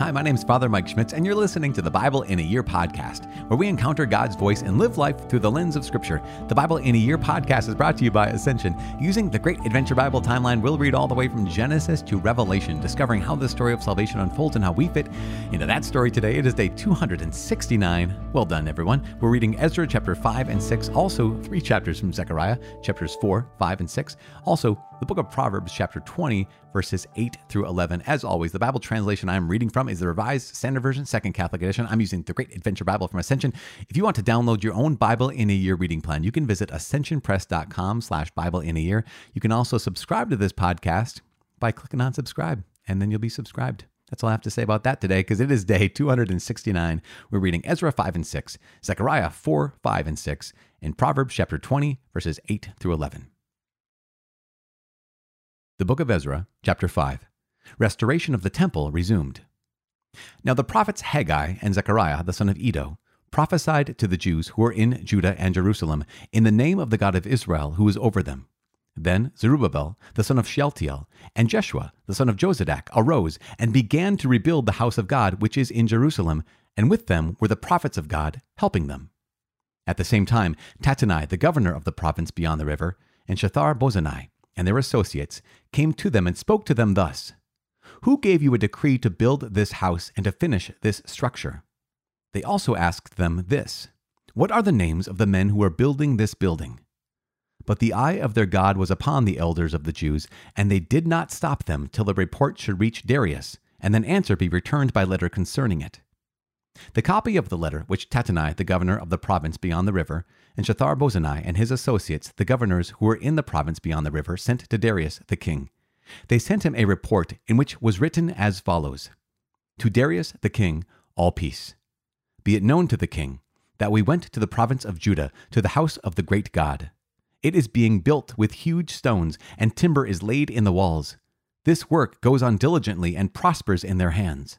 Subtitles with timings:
[0.00, 2.42] Hi, my name is Father Mike Schmitz, and you're listening to the Bible in a
[2.42, 6.22] Year podcast, where we encounter God's voice and live life through the lens of Scripture.
[6.48, 8.74] The Bible in a Year podcast is brought to you by Ascension.
[8.98, 12.80] Using the Great Adventure Bible timeline, we'll read all the way from Genesis to Revelation,
[12.80, 15.06] discovering how the story of salvation unfolds and how we fit
[15.52, 16.36] into that story today.
[16.36, 18.30] It is day 269.
[18.32, 19.06] Well done, everyone.
[19.20, 23.80] We're reading Ezra chapter 5 and 6, also three chapters from Zechariah, chapters 4, 5,
[23.80, 24.16] and 6.
[24.46, 28.02] Also, the book of Proverbs, chapter 20, verses 8 through 11.
[28.06, 31.62] As always, the Bible translation I'm reading from is the Revised Standard Version, Second Catholic
[31.62, 31.86] Edition.
[31.88, 33.54] I'm using the Great Adventure Bible from Ascension.
[33.88, 36.46] If you want to download your own Bible in a Year reading plan, you can
[36.46, 39.06] visit ascensionpress.com slash Bible in a Year.
[39.32, 41.22] You can also subscribe to this podcast
[41.58, 43.86] by clicking on subscribe, and then you'll be subscribed.
[44.10, 47.00] That's all I have to say about that today because it is day 269.
[47.30, 52.00] We're reading Ezra 5 and 6, Zechariah 4, 5, and 6, and Proverbs chapter 20,
[52.12, 53.28] verses 8 through 11.
[55.80, 57.20] The book of Ezra, chapter 5.
[57.78, 59.40] Restoration of the temple resumed.
[60.44, 62.98] Now the prophets Haggai and Zechariah, the son of Iddo,
[63.30, 66.98] prophesied to the Jews who were in Judah and Jerusalem in the name of the
[66.98, 68.46] God of Israel who is over them.
[68.94, 74.18] Then Zerubbabel, the son of Shealtiel, and Jeshua, the son of Jozadak, arose and began
[74.18, 76.44] to rebuild the house of God which is in Jerusalem,
[76.76, 79.08] and with them were the prophets of God, helping them.
[79.86, 83.74] At the same time, Tattenai, the governor of the province beyond the river, and Shethar
[83.74, 87.32] Bozenai, and their associates came to them and spoke to them thus
[88.02, 91.62] Who gave you a decree to build this house and to finish this structure?
[92.32, 93.88] They also asked them this
[94.34, 96.80] What are the names of the men who are building this building?
[97.66, 100.26] But the eye of their God was upon the elders of the Jews,
[100.56, 104.36] and they did not stop them till the report should reach Darius, and then answer
[104.36, 106.00] be returned by letter concerning it.
[106.94, 110.24] The copy of the letter which Tattenai, the governor of the province beyond the river,
[110.56, 114.10] and Shethar Bozenai and his associates, the governors who were in the province beyond the
[114.10, 115.70] river, sent to Darius the king.
[116.28, 119.10] They sent him a report in which was written as follows
[119.78, 120.84] To Darius the king,
[121.16, 121.74] all peace.
[122.44, 123.40] Be it known to the king
[123.78, 126.90] that we went to the province of Judah, to the house of the great God.
[127.42, 131.16] It is being built with huge stones, and timber is laid in the walls.
[131.64, 134.58] This work goes on diligently and prospers in their hands.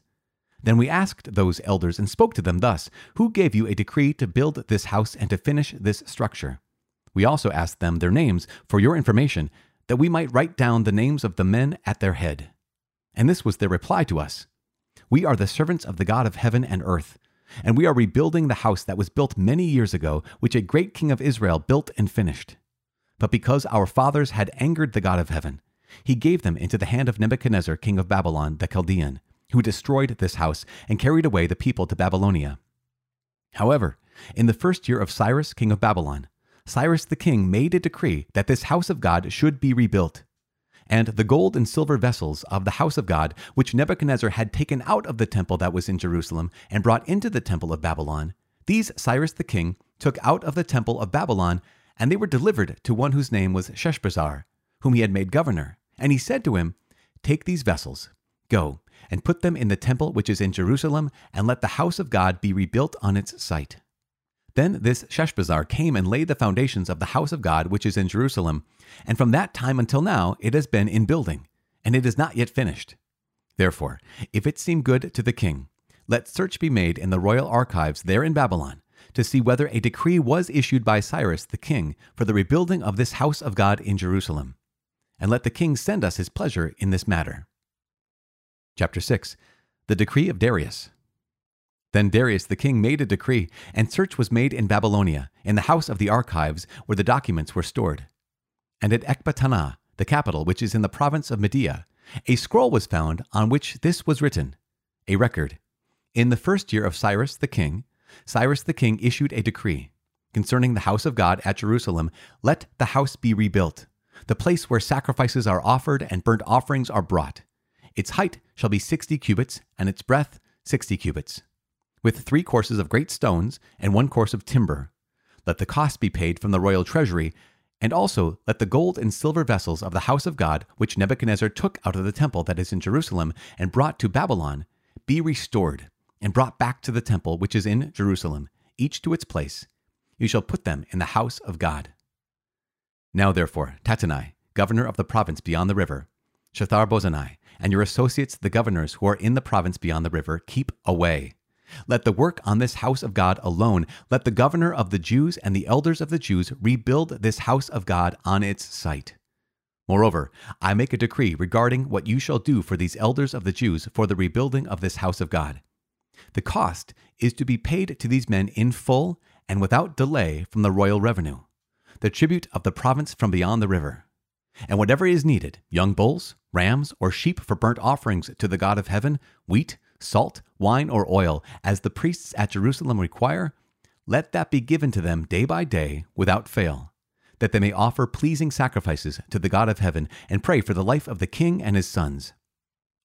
[0.62, 4.12] Then we asked those elders and spoke to them thus Who gave you a decree
[4.14, 6.60] to build this house and to finish this structure?
[7.14, 9.50] We also asked them their names for your information,
[9.88, 12.50] that we might write down the names of the men at their head.
[13.14, 14.46] And this was their reply to us
[15.10, 17.18] We are the servants of the God of heaven and earth,
[17.62, 20.94] and we are rebuilding the house that was built many years ago, which a great
[20.94, 22.56] king of Israel built and finished.
[23.18, 25.60] But because our fathers had angered the God of heaven,
[26.02, 29.20] he gave them into the hand of Nebuchadnezzar, king of Babylon, the Chaldean
[29.52, 32.58] who destroyed this house and carried away the people to Babylonia.
[33.54, 33.98] However,
[34.34, 36.28] in the first year of Cyrus, king of Babylon,
[36.64, 40.22] Cyrus the king made a decree that this house of God should be rebuilt.
[40.86, 44.82] And the gold and silver vessels of the house of God, which Nebuchadnezzar had taken
[44.86, 48.34] out of the temple that was in Jerusalem and brought into the temple of Babylon,
[48.66, 51.60] these Cyrus the king took out of the temple of Babylon,
[51.98, 54.44] and they were delivered to one whose name was Sheshbazzar,
[54.80, 55.78] whom he had made governor.
[55.98, 56.74] And he said to him,
[57.22, 58.10] Take these vessels,
[58.48, 58.80] go,
[59.10, 62.10] and put them in the temple which is in Jerusalem, and let the house of
[62.10, 63.76] God be rebuilt on its site.
[64.54, 67.96] Then this Sheshbazzar came and laid the foundations of the house of God which is
[67.96, 68.64] in Jerusalem,
[69.06, 71.46] and from that time until now it has been in building,
[71.84, 72.96] and it is not yet finished.
[73.56, 74.00] Therefore,
[74.32, 75.68] if it seem good to the king,
[76.08, 78.82] let search be made in the royal archives there in Babylon,
[79.14, 82.96] to see whether a decree was issued by Cyrus the king for the rebuilding of
[82.96, 84.56] this house of God in Jerusalem.
[85.18, 87.46] And let the king send us his pleasure in this matter.
[88.74, 89.36] Chapter 6
[89.86, 90.88] The Decree of Darius.
[91.92, 95.62] Then Darius the king made a decree, and search was made in Babylonia, in the
[95.62, 98.06] house of the archives, where the documents were stored.
[98.80, 101.84] And at Ecbatana, the capital, which is in the province of Media,
[102.26, 104.56] a scroll was found on which this was written
[105.06, 105.58] a record.
[106.14, 107.84] In the first year of Cyrus the king,
[108.24, 109.90] Cyrus the king issued a decree
[110.32, 112.10] concerning the house of God at Jerusalem
[112.42, 113.84] let the house be rebuilt,
[114.28, 117.42] the place where sacrifices are offered and burnt offerings are brought
[117.96, 121.42] its height shall be sixty cubits, and its breadth sixty cubits,
[122.02, 124.90] with three courses of great stones and one course of timber.
[125.46, 127.32] Let the cost be paid from the royal treasury,
[127.80, 131.48] and also let the gold and silver vessels of the house of God, which Nebuchadnezzar
[131.48, 134.66] took out of the temple that is in Jerusalem and brought to Babylon,
[135.04, 135.90] be restored
[136.20, 138.48] and brought back to the temple which is in Jerusalem,
[138.78, 139.66] each to its place.
[140.16, 141.92] You shall put them in the house of God.
[143.12, 146.06] Now therefore, Tattenai, governor of the province beyond the river,
[146.54, 150.38] Shethar Bozenai, and your associates, the governors who are in the province beyond the river,
[150.46, 151.34] keep away.
[151.86, 155.38] Let the work on this house of God alone, let the governor of the Jews
[155.38, 159.14] and the elders of the Jews rebuild this house of God on its site.
[159.88, 163.52] Moreover, I make a decree regarding what you shall do for these elders of the
[163.52, 165.60] Jews for the rebuilding of this house of God.
[166.34, 170.62] The cost is to be paid to these men in full and without delay from
[170.62, 171.40] the royal revenue,
[172.00, 174.04] the tribute of the province from beyond the river.
[174.68, 178.78] And whatever is needed young bulls, rams, or sheep for burnt offerings to the God
[178.78, 183.54] of heaven, wheat, salt, wine, or oil, as the priests at Jerusalem require,
[184.06, 186.92] let that be given to them day by day without fail,
[187.38, 190.84] that they may offer pleasing sacrifices to the God of heaven and pray for the
[190.84, 192.32] life of the king and his sons.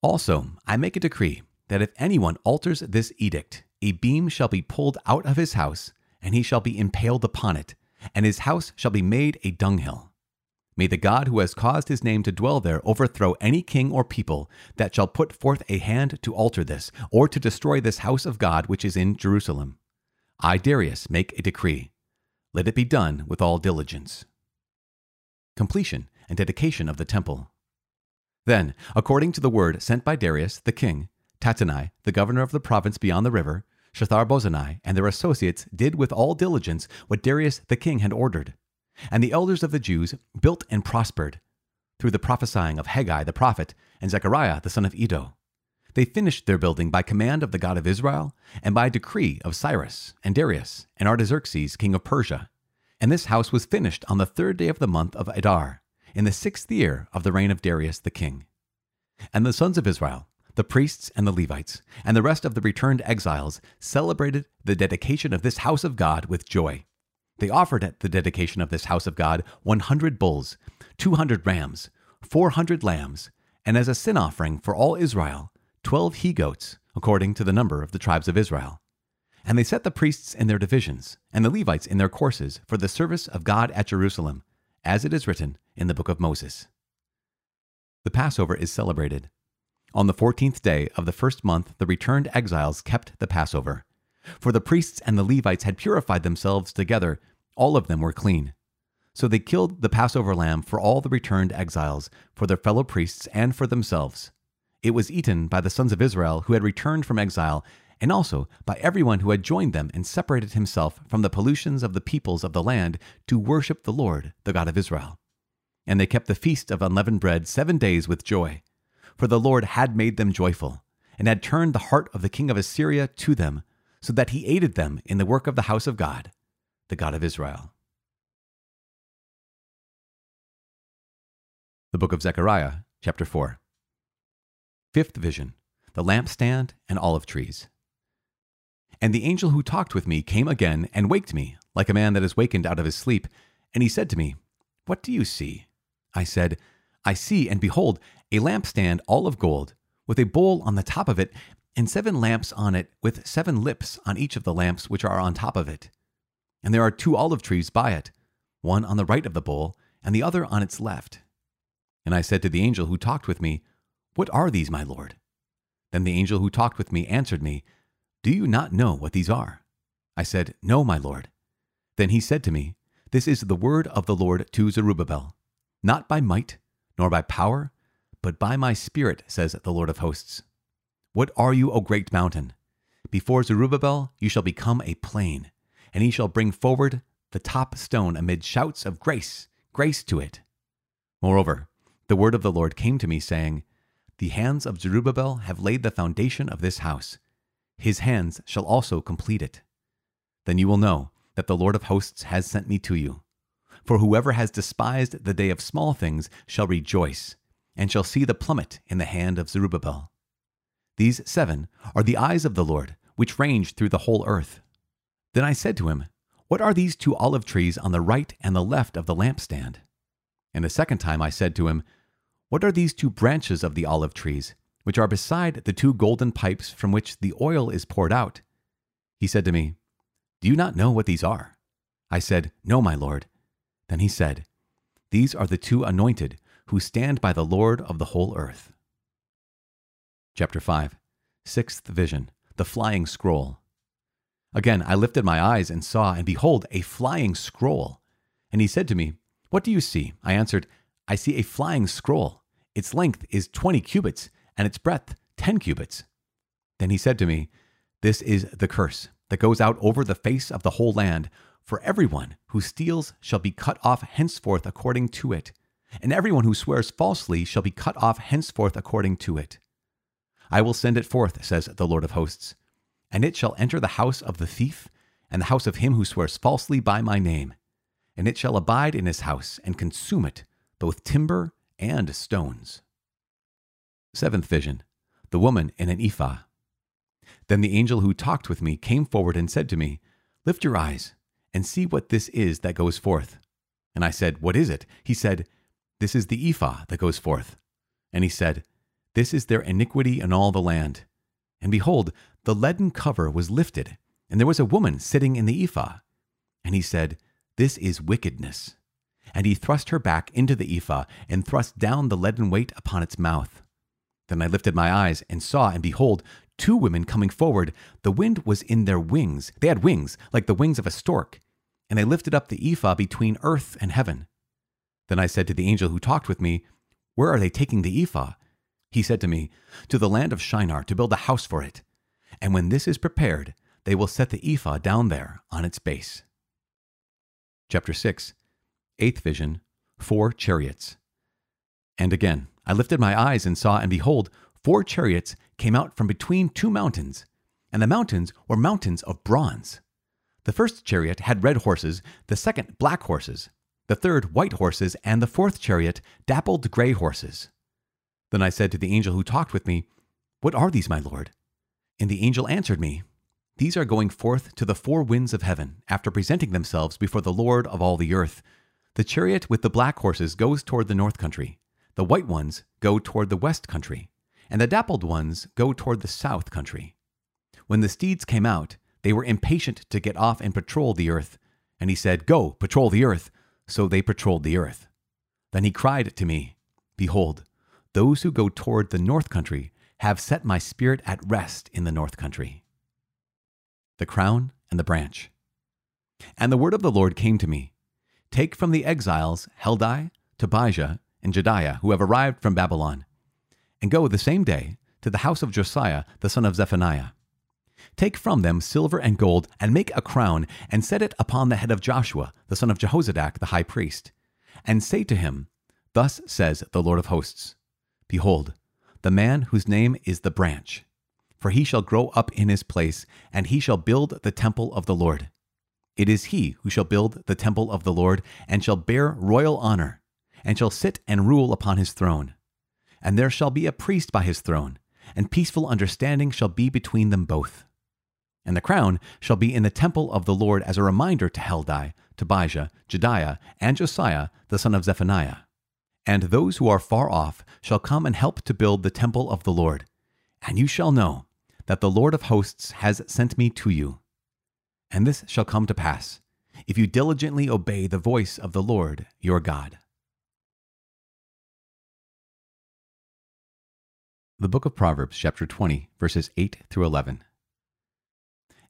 [0.01, 4.61] Also, I make a decree that if anyone alters this edict, a beam shall be
[4.61, 5.91] pulled out of his house,
[6.21, 7.75] and he shall be impaled upon it,
[8.15, 10.06] and his house shall be made a dunghill.
[10.77, 14.03] May the God who has caused his name to dwell there overthrow any king or
[14.03, 18.27] people that shall put forth a hand to alter this, or to destroy this house
[18.27, 19.79] of God which is in Jerusalem.
[20.39, 21.91] I, Darius, make a decree.
[22.53, 24.25] Let it be done with all diligence.
[25.55, 27.49] Completion and dedication of the temple.
[28.45, 31.09] Then, according to the word sent by Darius the king,
[31.41, 36.11] Tattenai, the governor of the province beyond the river, Shethar and their associates did with
[36.11, 38.53] all diligence what Darius the king had ordered.
[39.11, 41.39] And the elders of the Jews built and prospered
[41.99, 45.33] through the prophesying of Haggai the prophet and Zechariah the son of Iddo.
[45.93, 49.55] They finished their building by command of the God of Israel and by decree of
[49.55, 52.49] Cyrus and Darius and Artaxerxes king of Persia.
[53.01, 55.81] And this house was finished on the third day of the month of Adar,
[56.13, 58.45] in the sixth year of the reign of Darius the king.
[59.33, 62.61] And the sons of Israel, the priests and the Levites, and the rest of the
[62.61, 66.85] returned exiles celebrated the dedication of this house of God with joy.
[67.39, 70.57] They offered at the dedication of this house of God 100 bulls,
[70.97, 71.89] 200 rams,
[72.21, 73.29] 400 lambs,
[73.65, 75.51] and as a sin offering for all Israel,
[75.83, 78.81] 12 he goats, according to the number of the tribes of Israel.
[79.45, 82.77] And they set the priests in their divisions, and the Levites in their courses, for
[82.77, 84.43] the service of God at Jerusalem,
[84.83, 86.67] as it is written in the book of Moses.
[88.03, 89.29] The Passover is celebrated.
[89.93, 93.85] On the fourteenth day of the first month, the returned exiles kept the Passover.
[94.39, 97.19] For the priests and the Levites had purified themselves together,
[97.57, 98.53] all of them were clean.
[99.13, 103.27] So they killed the Passover lamb for all the returned exiles, for their fellow priests,
[103.33, 104.31] and for themselves.
[104.83, 107.65] It was eaten by the sons of Israel who had returned from exile,
[107.99, 111.93] and also by everyone who had joined them and separated himself from the pollutions of
[111.93, 115.19] the peoples of the land to worship the Lord, the God of Israel.
[115.87, 118.61] And they kept the feast of unleavened bread seven days with joy,
[119.17, 120.83] for the Lord had made them joyful,
[121.17, 123.63] and had turned the heart of the king of Assyria to them
[123.99, 126.31] so that he aided them in the work of the house of God,
[126.89, 127.71] the God of Israel.
[131.91, 133.59] The book of Zechariah, chapter 4.
[134.93, 135.53] Fifth vision
[135.93, 137.69] the lampstand and olive trees.
[139.01, 142.13] And the angel who talked with me came again and waked me, like a man
[142.13, 143.27] that is wakened out of his sleep.
[143.73, 144.35] And he said to me,
[144.85, 145.65] What do you see?
[146.13, 146.57] I said,
[147.03, 147.99] I see, and behold,
[148.31, 149.73] a lampstand all of gold,
[150.05, 151.33] with a bowl on the top of it,
[151.75, 155.19] and seven lamps on it, with seven lips on each of the lamps which are
[155.19, 155.89] on top of it.
[156.63, 158.11] And there are two olive trees by it,
[158.61, 161.19] one on the right of the bowl, and the other on its left.
[162.05, 163.63] And I said to the angel who talked with me,
[164.15, 165.15] What are these, my Lord?
[165.91, 167.63] Then the angel who talked with me answered me,
[168.23, 169.61] Do you not know what these are?
[170.15, 171.29] I said, No, my Lord.
[171.97, 172.75] Then he said to me,
[173.11, 175.35] This is the word of the Lord to Zerubbabel,
[175.83, 176.57] not by might,
[176.97, 177.71] nor by power,
[178.21, 180.43] but by my spirit, says the Lord of hosts.
[181.13, 182.53] What are you, O great mountain?
[183.09, 185.51] Before Zerubbabel you shall become a plain,
[185.97, 187.01] and he shall bring forward
[187.31, 190.41] the top stone amid shouts of grace, grace to it.
[191.23, 191.69] Moreover,
[192.07, 193.63] the word of the Lord came to me, saying,
[194.19, 197.17] The hands of Zerubbabel have laid the foundation of this house.
[197.79, 199.63] His hands shall also complete it.
[200.45, 203.23] Then you will know that the Lord of hosts has sent me to you.
[203.83, 207.37] For whoever has despised the day of small things shall rejoice,
[207.75, 210.11] and shall see the plummet in the hand of Zerubbabel.
[210.97, 214.61] These seven are the eyes of the Lord, which range through the whole earth.
[215.37, 216.05] Then I said to him,
[216.47, 219.75] What are these two olive trees on the right and the left of the lampstand?
[220.51, 221.83] And the second time I said to him,
[222.49, 226.31] What are these two branches of the olive trees, which are beside the two golden
[226.31, 228.41] pipes from which the oil is poured out?
[229.19, 229.75] He said to me,
[230.41, 231.55] Do you not know what these are?
[232.09, 233.27] I said, No, my Lord.
[233.89, 234.43] Then he said,
[235.11, 236.39] These are the two anointed
[236.69, 238.71] who stand by the Lord of the whole earth.
[240.33, 240.95] Chapter 5
[241.45, 243.59] Sixth Vision The Flying Scroll.
[244.57, 248.01] Again I lifted my eyes and saw, and behold, a flying scroll.
[248.51, 249.13] And he said to me,
[249.49, 250.13] What do you see?
[250.23, 250.65] I answered,
[251.07, 252.41] I see a flying scroll.
[252.73, 256.05] Its length is twenty cubits, and its breadth ten cubits.
[256.79, 257.49] Then he said to me,
[258.01, 261.29] This is the curse that goes out over the face of the whole land,
[261.61, 265.51] for everyone who steals shall be cut off henceforth according to it
[266.01, 269.59] and everyone who swears falsely shall be cut off henceforth according to it.
[270.49, 272.55] I will send it forth, says the Lord of hosts,
[273.11, 274.89] and it shall enter the house of the thief,
[275.29, 277.53] and the house of him who swears falsely by my name,
[278.15, 280.43] and it shall abide in his house, and consume it,
[280.79, 282.81] both timber and stones.
[284.13, 284.83] Seventh vision
[285.29, 286.39] The woman in an ephah.
[287.47, 289.99] Then the angel who talked with me came forward and said to me,
[290.45, 291.13] Lift your eyes,
[291.53, 293.37] and see what this is that goes forth.
[293.95, 294.85] And I said, What is it?
[295.03, 295.47] He said,
[295.99, 297.57] This is the ephah that goes forth.
[298.13, 298.63] And he said,
[299.13, 301.03] This is their iniquity in all the land.
[301.61, 302.11] And behold,
[302.47, 303.97] the leaden cover was lifted,
[304.29, 305.97] and there was a woman sitting in the ephah.
[306.63, 307.17] And he said,
[307.57, 308.77] This is wickedness.
[309.35, 313.03] And he thrust her back into the ephah, and thrust down the leaden weight upon
[313.03, 313.63] its mouth.
[314.29, 316.23] Then I lifted my eyes, and saw, and behold,
[316.57, 317.73] two women coming forward.
[318.03, 319.51] The wind was in their wings.
[319.59, 321.41] They had wings, like the wings of a stork.
[321.89, 324.27] And they lifted up the ephah between earth and heaven.
[325.09, 326.63] Then I said to the angel who talked with me,
[327.15, 328.35] Where are they taking the ephah?
[328.89, 329.49] He said to me,
[329.89, 331.81] To the land of Shinar, to build a house for it.
[332.41, 333.53] And when this is prepared,
[333.85, 336.23] they will set the ephah down there on its base.
[337.69, 338.33] Chapter 6
[338.99, 339.61] Eighth vision
[339.97, 340.97] Four chariots.
[341.97, 344.29] And again, I lifted my eyes and saw, and behold,
[344.63, 347.25] four chariots came out from between two mountains,
[347.71, 349.81] and the mountains were mountains of bronze.
[350.43, 353.49] The first chariot had red horses, the second black horses,
[353.87, 357.49] the third white horses, and the fourth chariot dappled gray horses.
[358.31, 359.87] Then I said to the angel who talked with me,
[360.41, 361.31] What are these, my lord?
[361.99, 363.03] And the angel answered me,
[363.57, 367.33] These are going forth to the four winds of heaven, after presenting themselves before the
[367.33, 368.41] Lord of all the earth.
[368.95, 371.59] The chariot with the black horses goes toward the north country,
[371.95, 374.09] the white ones go toward the west country,
[374.49, 376.95] and the dappled ones go toward the south country.
[377.65, 381.37] When the steeds came out, they were impatient to get off and patrol the earth.
[381.79, 383.29] And he said, Go, patrol the earth.
[383.67, 384.87] So they patrolled the earth.
[385.51, 386.55] Then he cried to me,
[386.95, 387.43] Behold,
[387.93, 391.91] those who go toward the north country have set my spirit at rest in the
[391.91, 392.63] north country.
[393.97, 395.31] The crown and the branch.
[396.37, 397.73] And the word of the Lord came to me
[398.31, 403.05] Take from the exiles Heldai, Tobijah, and Jedaiah, who have arrived from Babylon,
[403.81, 407.09] and go the same day to the house of Josiah the son of Zephaniah.
[407.95, 411.55] Take from them silver and gold, and make a crown, and set it upon the
[411.55, 414.11] head of Joshua the son of Jehozadak the high priest,
[414.65, 415.47] and say to him,
[415.93, 417.55] Thus says the Lord of hosts
[418.07, 418.53] Behold,
[419.07, 420.83] the man whose name is the branch,
[421.39, 424.85] for he shall grow up in his place, and he shall build the temple of
[424.85, 425.29] the Lord.
[425.95, 429.57] It is he who shall build the temple of the Lord, and shall bear royal
[429.57, 430.01] honor,
[430.43, 432.33] and shall sit and rule upon his throne
[433.01, 434.77] and there shall be a priest by his throne,
[435.15, 437.63] and peaceful understanding shall be between them both.
[438.45, 441.39] And the crown shall be in the temple of the Lord as a reminder to
[441.39, 445.46] Heldai, Tobijah, Jedaiah, and Josiah the son of Zephaniah.
[446.07, 449.43] And those who are far off shall come and help to build the temple of
[449.43, 449.83] the Lord.
[450.41, 451.25] And you shall know
[451.65, 453.99] that the Lord of hosts has sent me to you.
[454.89, 456.21] And this shall come to pass,
[456.65, 459.79] if you diligently obey the voice of the Lord your God.
[464.39, 467.21] The book of Proverbs, chapter 20, verses 8 through 11.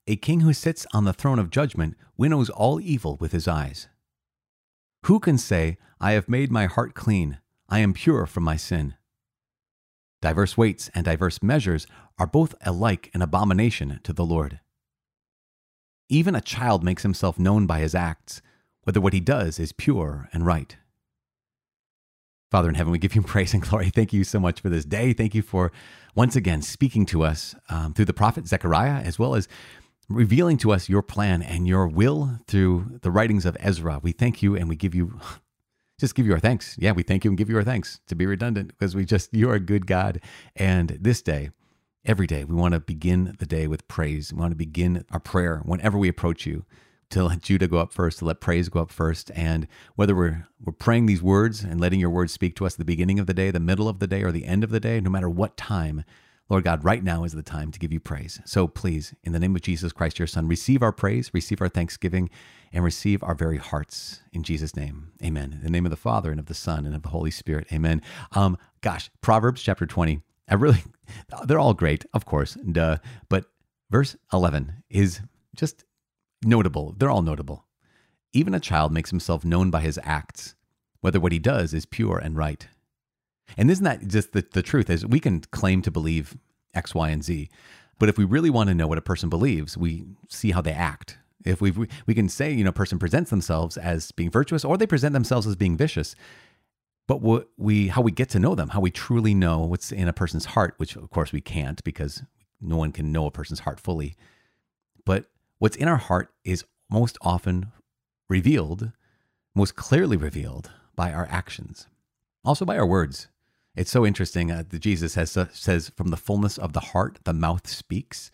[0.07, 3.89] A king who sits on the throne of judgment winnows all evil with his eyes.
[5.03, 7.39] Who can say, I have made my heart clean,
[7.69, 8.95] I am pure from my sin?
[10.21, 11.87] Diverse weights and diverse measures
[12.17, 14.59] are both alike an abomination to the Lord.
[16.09, 18.41] Even a child makes himself known by his acts,
[18.83, 20.77] whether what he does is pure and right.
[22.49, 23.89] Father in heaven, we give you praise and glory.
[23.89, 25.13] Thank you so much for this day.
[25.13, 25.71] Thank you for
[26.15, 29.47] once again speaking to us um, through the prophet Zechariah, as well as
[30.09, 33.99] revealing to us your plan and your will through the writings of Ezra.
[34.01, 35.19] We thank you and we give you
[35.99, 36.75] just give you our thanks.
[36.77, 39.33] Yeah, we thank you and give you our thanks to be redundant because we just,
[39.33, 40.21] you are a good God.
[40.55, 41.49] And this day,
[42.05, 44.31] every day, we want to begin the day with praise.
[44.31, 46.65] We want to begin our prayer whenever we approach you
[47.09, 49.31] to let Judah go up first, to let praise go up first.
[49.33, 52.79] And whether we're, we're praying these words and letting your words speak to us at
[52.79, 54.79] the beginning of the day, the middle of the day, or the end of the
[54.79, 56.03] day, no matter what time,
[56.49, 58.39] Lord God, right now is the time to give you praise.
[58.45, 61.67] So please, in the name of Jesus Christ, your Son, receive our praise, receive our
[61.67, 62.29] thanksgiving,
[62.71, 64.21] and receive our very hearts.
[64.31, 65.53] In Jesus' name, amen.
[65.53, 67.67] In the name of the Father, and of the Son, and of the Holy Spirit,
[67.71, 68.01] amen.
[68.31, 70.21] Um, gosh, Proverbs chapter 20.
[70.49, 70.83] I really,
[71.45, 73.45] they're all great, of course, duh, but
[73.89, 75.19] verse 11 is
[75.55, 75.83] just
[76.43, 76.95] notable.
[76.97, 77.65] They're all notable.
[78.31, 80.55] Even a child makes himself known by his acts,
[81.01, 82.67] whether what he does is pure and right.
[83.55, 84.89] And isn't that just the, the truth?
[84.89, 86.37] Is we can claim to believe
[86.73, 87.49] X, Y, and Z,
[87.99, 90.73] but if we really want to know what a person believes, we see how they
[90.73, 91.17] act.
[91.45, 91.71] If we
[92.05, 95.13] we can say, you know, a person presents themselves as being virtuous or they present
[95.13, 96.15] themselves as being vicious,
[97.07, 100.07] but what we how we get to know them, how we truly know what's in
[100.07, 102.23] a person's heart, which of course we can't because
[102.59, 104.15] no one can know a person's heart fully.
[105.05, 105.25] But
[105.59, 107.71] what's in our heart is most often
[108.29, 108.91] revealed,
[109.55, 111.87] most clearly revealed by our actions,
[112.43, 113.29] also by our words.
[113.77, 117.19] It's so interesting uh, that Jesus has, uh, says, from the fullness of the heart,
[117.25, 118.31] the mouth speaks.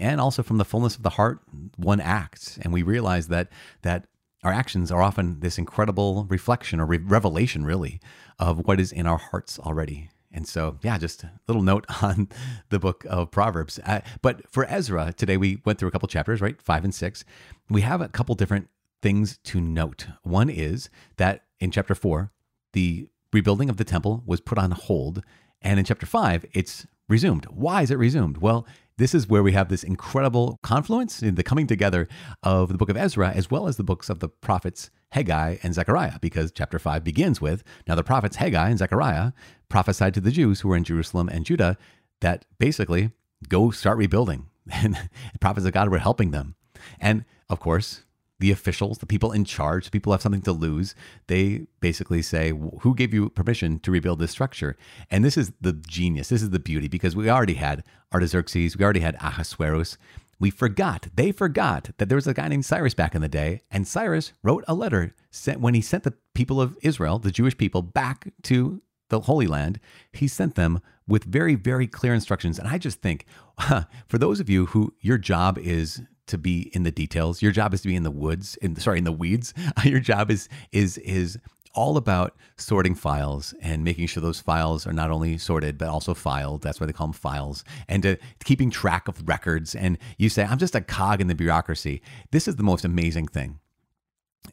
[0.00, 1.40] And also from the fullness of the heart,
[1.76, 2.58] one acts.
[2.62, 3.50] And we realize that,
[3.82, 4.06] that
[4.42, 8.00] our actions are often this incredible reflection or re- revelation, really,
[8.38, 10.08] of what is in our hearts already.
[10.32, 12.30] And so, yeah, just a little note on
[12.70, 13.78] the book of Proverbs.
[13.84, 16.62] Uh, but for Ezra, today we went through a couple chapters, right?
[16.62, 17.26] Five and six.
[17.68, 18.70] We have a couple different
[19.02, 20.06] things to note.
[20.22, 22.32] One is that in chapter four,
[22.72, 25.22] the rebuilding of the temple was put on hold.
[25.60, 27.46] And in chapter five, it's resumed.
[27.46, 28.38] Why is it resumed?
[28.38, 28.66] Well,
[28.98, 32.08] this is where we have this incredible confluence in the coming together
[32.42, 35.72] of the book of Ezra as well as the books of the prophets Haggai and
[35.72, 39.32] Zechariah, because chapter 5 begins with Now the prophets Haggai and Zechariah
[39.68, 41.78] prophesied to the Jews who were in Jerusalem and Judah
[42.20, 43.12] that basically
[43.48, 44.46] go start rebuilding.
[44.70, 44.96] And
[45.32, 46.54] the prophets of God were helping them.
[47.00, 48.04] And of course,
[48.40, 50.94] the officials, the people in charge, the people have something to lose,
[51.26, 54.76] they basically say, Who gave you permission to rebuild this structure?
[55.10, 56.28] And this is the genius.
[56.28, 59.98] This is the beauty because we already had Artaxerxes, we already had Ahasuerus.
[60.40, 63.62] We forgot, they forgot that there was a guy named Cyrus back in the day.
[63.72, 67.58] And Cyrus wrote a letter sent, when he sent the people of Israel, the Jewish
[67.58, 69.80] people, back to the Holy Land.
[70.12, 72.58] He sent them with very, very clear instructions.
[72.58, 73.26] And I just think,
[74.06, 77.42] for those of you who your job is to be in the details.
[77.42, 79.54] Your job is to be in the woods, in sorry, in the weeds.
[79.84, 81.38] Your job is is is
[81.74, 86.14] all about sorting files and making sure those files are not only sorted but also
[86.14, 86.62] filed.
[86.62, 89.74] That's why they call them files, and to, keeping track of records.
[89.74, 93.28] And you say, "I'm just a cog in the bureaucracy." This is the most amazing
[93.28, 93.60] thing.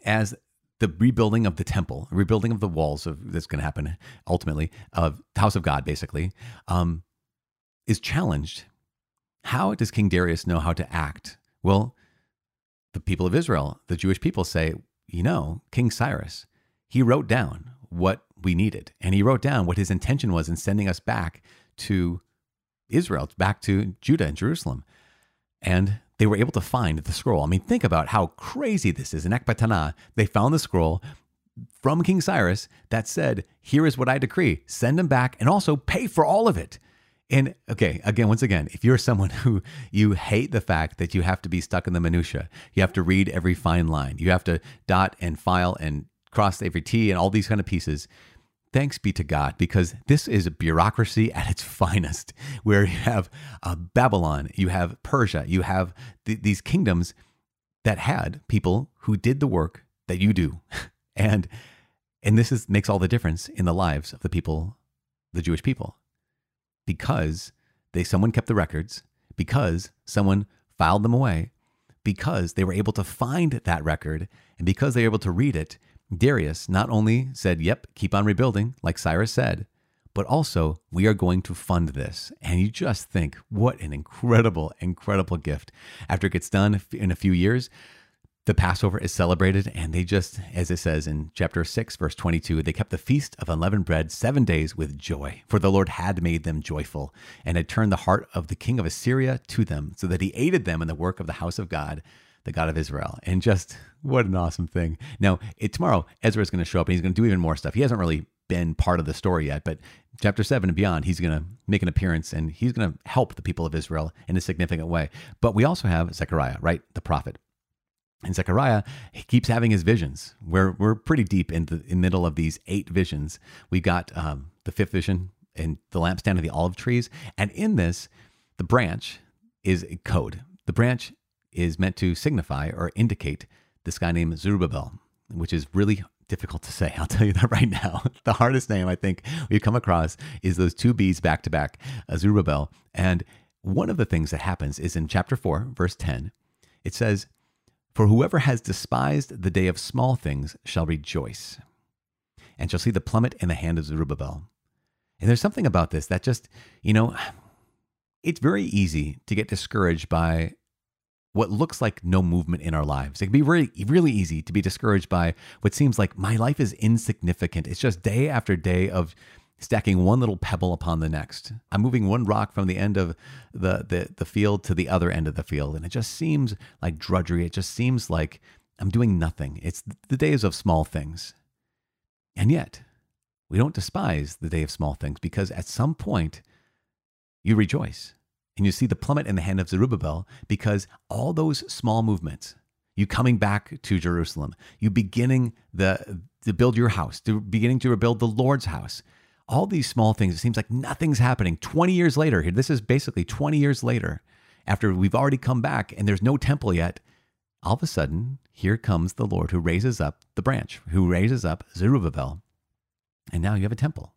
[0.06, 0.36] As
[0.80, 4.72] the rebuilding of the temple, rebuilding of the walls of that's going to happen ultimately
[4.94, 6.32] of the house of God, basically,
[6.68, 7.04] um,
[7.88, 8.66] is challenged.
[9.46, 11.96] How does King Darius know how to act well,
[12.94, 14.76] the people of Israel, the Jewish people say,
[15.08, 16.46] you know, King Cyrus,
[16.88, 18.92] he wrote down what we needed.
[19.02, 21.42] And he wrote down what his intention was in sending us back
[21.78, 22.22] to
[22.88, 24.84] Israel, back to Judah and Jerusalem.
[25.62, 27.44] And they were able to find the scroll.
[27.44, 29.26] I mean, think about how crazy this is.
[29.26, 31.02] In Ecbatana, they found the scroll
[31.82, 35.76] from King Cyrus that said, Here is what I decree send them back and also
[35.76, 36.78] pay for all of it.
[37.30, 41.24] And okay, again, once again, if you're someone who you hate the fact that you
[41.24, 44.30] have to be stuck in the minutia, you have to read every fine line, you
[44.30, 48.08] have to dot and file and cross every T and all these kind of pieces.
[48.72, 52.34] Thanks be to God, because this is bureaucracy at its finest,
[52.64, 53.30] where you have
[53.64, 55.94] uh, Babylon, you have Persia, you have
[56.26, 57.16] th- these kingdoms
[57.86, 60.62] that had people who did the work that you do,
[61.16, 61.48] and
[62.22, 64.78] and this is makes all the difference in the lives of the people,
[65.34, 65.98] the Jewish people
[66.86, 67.52] because
[67.94, 69.04] they someone kept the records,
[69.36, 70.46] because someone
[70.78, 71.52] filed them away,
[72.04, 75.56] because they were able to find that record, and because they were able to read
[75.56, 75.78] it,
[76.16, 79.66] Darius not only said, Yep, keep on rebuilding, like Cyrus said,
[80.16, 82.32] but also, we are going to fund this.
[82.42, 85.74] And you just think, what an incredible, incredible gift.
[86.08, 87.70] After it gets done in a few years,
[88.46, 92.62] the Passover is celebrated, and they just, as it says in chapter 6, verse 22,
[92.62, 96.22] they kept the feast of unleavened bread seven days with joy, for the Lord had
[96.22, 99.94] made them joyful, and had turned the heart of the king of Assyria to them,
[99.98, 102.04] so that he aided them in the work of the house of God,
[102.44, 103.18] the God of Israel.
[103.24, 105.00] And just what an awesome thing.
[105.20, 107.40] Now, it, tomorrow, Ezra is going to show up and he's going to do even
[107.40, 107.74] more stuff.
[107.74, 109.80] He hasn't really been part of the story yet, but
[110.22, 113.34] chapter 7 and beyond, he's going to make an appearance and he's going to help
[113.34, 115.10] the people of Israel in a significant way.
[115.42, 116.84] But we also have Zechariah, right?
[116.94, 117.40] The prophet.
[118.26, 118.84] And Zechariah
[119.14, 120.36] he keeps having his visions.
[120.46, 123.40] We're, we're pretty deep in the in middle of these eight visions.
[123.70, 127.10] We got um, the fifth vision and the lampstand of the olive trees.
[127.38, 128.10] And in this,
[128.58, 129.20] the branch
[129.64, 130.42] is a code.
[130.66, 131.14] The branch
[131.52, 133.46] is meant to signify or indicate
[133.86, 135.00] this guy named Zerubbabel,
[135.32, 136.94] which is really difficult to say.
[136.98, 138.04] I'll tell you that right now.
[138.24, 141.80] the hardest name I think we've come across is those two B's back to back,
[142.10, 142.72] uh, Zerubbabel.
[142.94, 143.24] And
[143.62, 146.32] one of the things that happens is in chapter 4, verse 10,
[146.84, 147.28] it says,
[147.96, 151.60] for whoever has despised the day of small things shall rejoice,
[152.58, 154.44] and shall see the plummet in the hand of Zerubbabel.
[155.20, 156.50] And there's something about this that just,
[156.82, 157.16] you know,
[158.22, 160.54] it's very easy to get discouraged by
[161.32, 163.22] what looks like no movement in our lives.
[163.22, 166.60] It can be really, really easy to be discouraged by what seems like my life
[166.60, 167.68] is insignificant.
[167.68, 169.16] It's just day after day of
[169.58, 171.54] stacking one little pebble upon the next.
[171.72, 173.16] I'm moving one rock from the end of
[173.54, 175.76] the, the, the field to the other end of the field.
[175.76, 177.46] And it just seems like drudgery.
[177.46, 178.42] It just seems like
[178.80, 179.60] I'm doing nothing.
[179.64, 181.34] It's the days of small things.
[182.36, 182.82] And yet,
[183.50, 186.42] we don't despise the day of small things because at some point
[187.44, 188.16] you rejoice
[188.58, 192.56] and you see the plummet in the hand of Zerubbabel because all those small movements,
[192.96, 197.90] you coming back to Jerusalem, you beginning the to build your house, to beginning to
[197.90, 199.02] rebuild the Lord's house.
[199.48, 201.58] All these small things, it seems like nothing's happening.
[201.58, 204.22] 20 years later, here, this is basically 20 years later,
[204.66, 207.00] after we've already come back and there's no temple yet,
[207.62, 211.46] all of a sudden, here comes the Lord who raises up the branch, who raises
[211.46, 212.42] up Zerubbabel.
[213.32, 214.14] And now you have a temple.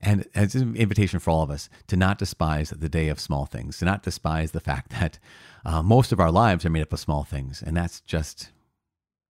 [0.00, 3.46] And it's an invitation for all of us to not despise the day of small
[3.46, 5.18] things, to not despise the fact that
[5.64, 7.62] uh, most of our lives are made up of small things.
[7.62, 8.50] And that's just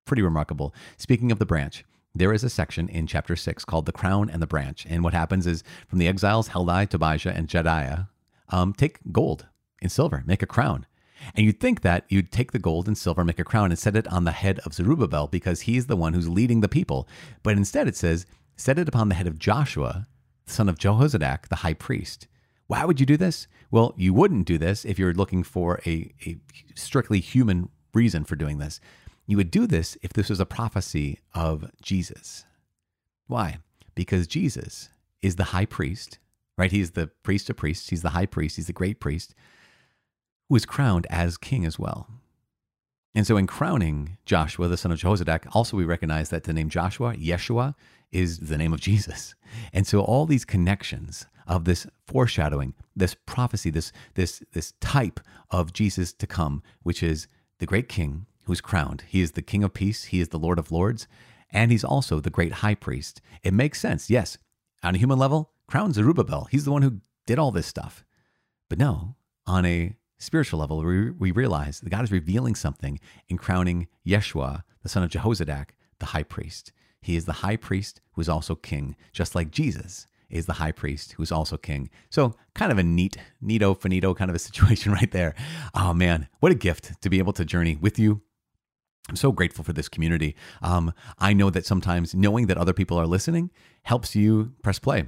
[0.04, 0.74] pretty remarkable.
[0.96, 4.40] Speaking of the branch, there is a section in chapter 6 called The Crown and
[4.40, 4.86] the Branch.
[4.88, 8.08] And what happens is from the exiles, Heldai, Tobijah, and Jedaiah,
[8.50, 9.46] um, take gold
[9.82, 10.86] and silver, make a crown.
[11.34, 13.96] And you'd think that you'd take the gold and silver, make a crown, and set
[13.96, 17.08] it on the head of Zerubbabel because he's the one who's leading the people.
[17.42, 20.06] But instead it says, set it upon the head of Joshua,
[20.46, 22.28] son of Jehozadak, the high priest.
[22.66, 23.46] Why would you do this?
[23.70, 26.36] Well, you wouldn't do this if you're looking for a, a
[26.74, 28.80] strictly human reason for doing this.
[29.26, 32.44] You would do this if this was a prophecy of Jesus.
[33.26, 33.58] Why?
[33.94, 34.90] Because Jesus
[35.22, 36.18] is the high priest,
[36.58, 36.70] right?
[36.70, 39.34] He's the priest of priests, he's the high priest, he's the great priest,
[40.48, 42.08] who is crowned as king as well.
[43.14, 46.68] And so, in crowning Joshua, the son of Jehozadak, also we recognize that the name
[46.68, 47.74] Joshua, Yeshua,
[48.10, 49.34] is the name of Jesus.
[49.72, 55.72] And so, all these connections of this foreshadowing, this prophecy, this, this, this type of
[55.72, 59.04] Jesus to come, which is the great king who's crowned.
[59.08, 61.06] He is the king of peace, he is the Lord of lords,
[61.50, 63.20] and he's also the great high priest.
[63.42, 64.10] It makes sense.
[64.10, 64.38] Yes,
[64.82, 66.48] on a human level, crown Zerubbabel.
[66.50, 68.04] He's the one who did all this stuff.
[68.68, 73.38] But no, on a spiritual level, we, we realize that God is revealing something in
[73.38, 76.72] crowning Yeshua, the son of Jehozadak, the high priest.
[77.00, 80.72] He is the high priest who is also king, just like Jesus is the high
[80.72, 81.90] priest who's also king.
[82.10, 85.34] So, kind of a neat, neato, finito kind of a situation right there.
[85.74, 88.22] Oh man, what a gift to be able to journey with you.
[89.08, 90.34] I'm so grateful for this community.
[90.62, 93.50] Um, I know that sometimes knowing that other people are listening
[93.82, 95.06] helps you press play,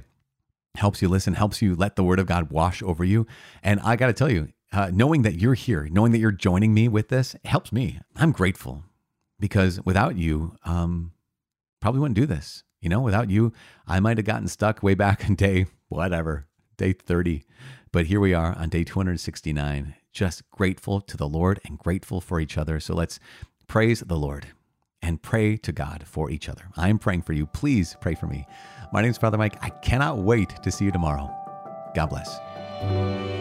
[0.75, 3.25] helps you listen, helps you let the word of God wash over you.
[3.63, 6.73] And I got to tell you, uh, knowing that you're here, knowing that you're joining
[6.73, 7.99] me with this, helps me.
[8.15, 8.83] I'm grateful
[9.39, 11.13] because without you, um,
[11.79, 12.63] probably wouldn't do this.
[12.81, 13.53] You know, without you,
[13.87, 17.43] I might have gotten stuck way back in day, whatever, day 30.
[17.91, 22.39] But here we are on day 269, just grateful to the Lord and grateful for
[22.39, 22.79] each other.
[22.79, 23.19] So let's
[23.67, 24.47] praise the Lord
[25.01, 26.63] and pray to God for each other.
[26.75, 27.45] I'm praying for you.
[27.45, 28.45] Please pray for me.
[28.91, 29.57] My name is Father Mike.
[29.61, 31.29] I cannot wait to see you tomorrow.
[31.93, 33.36] God bless.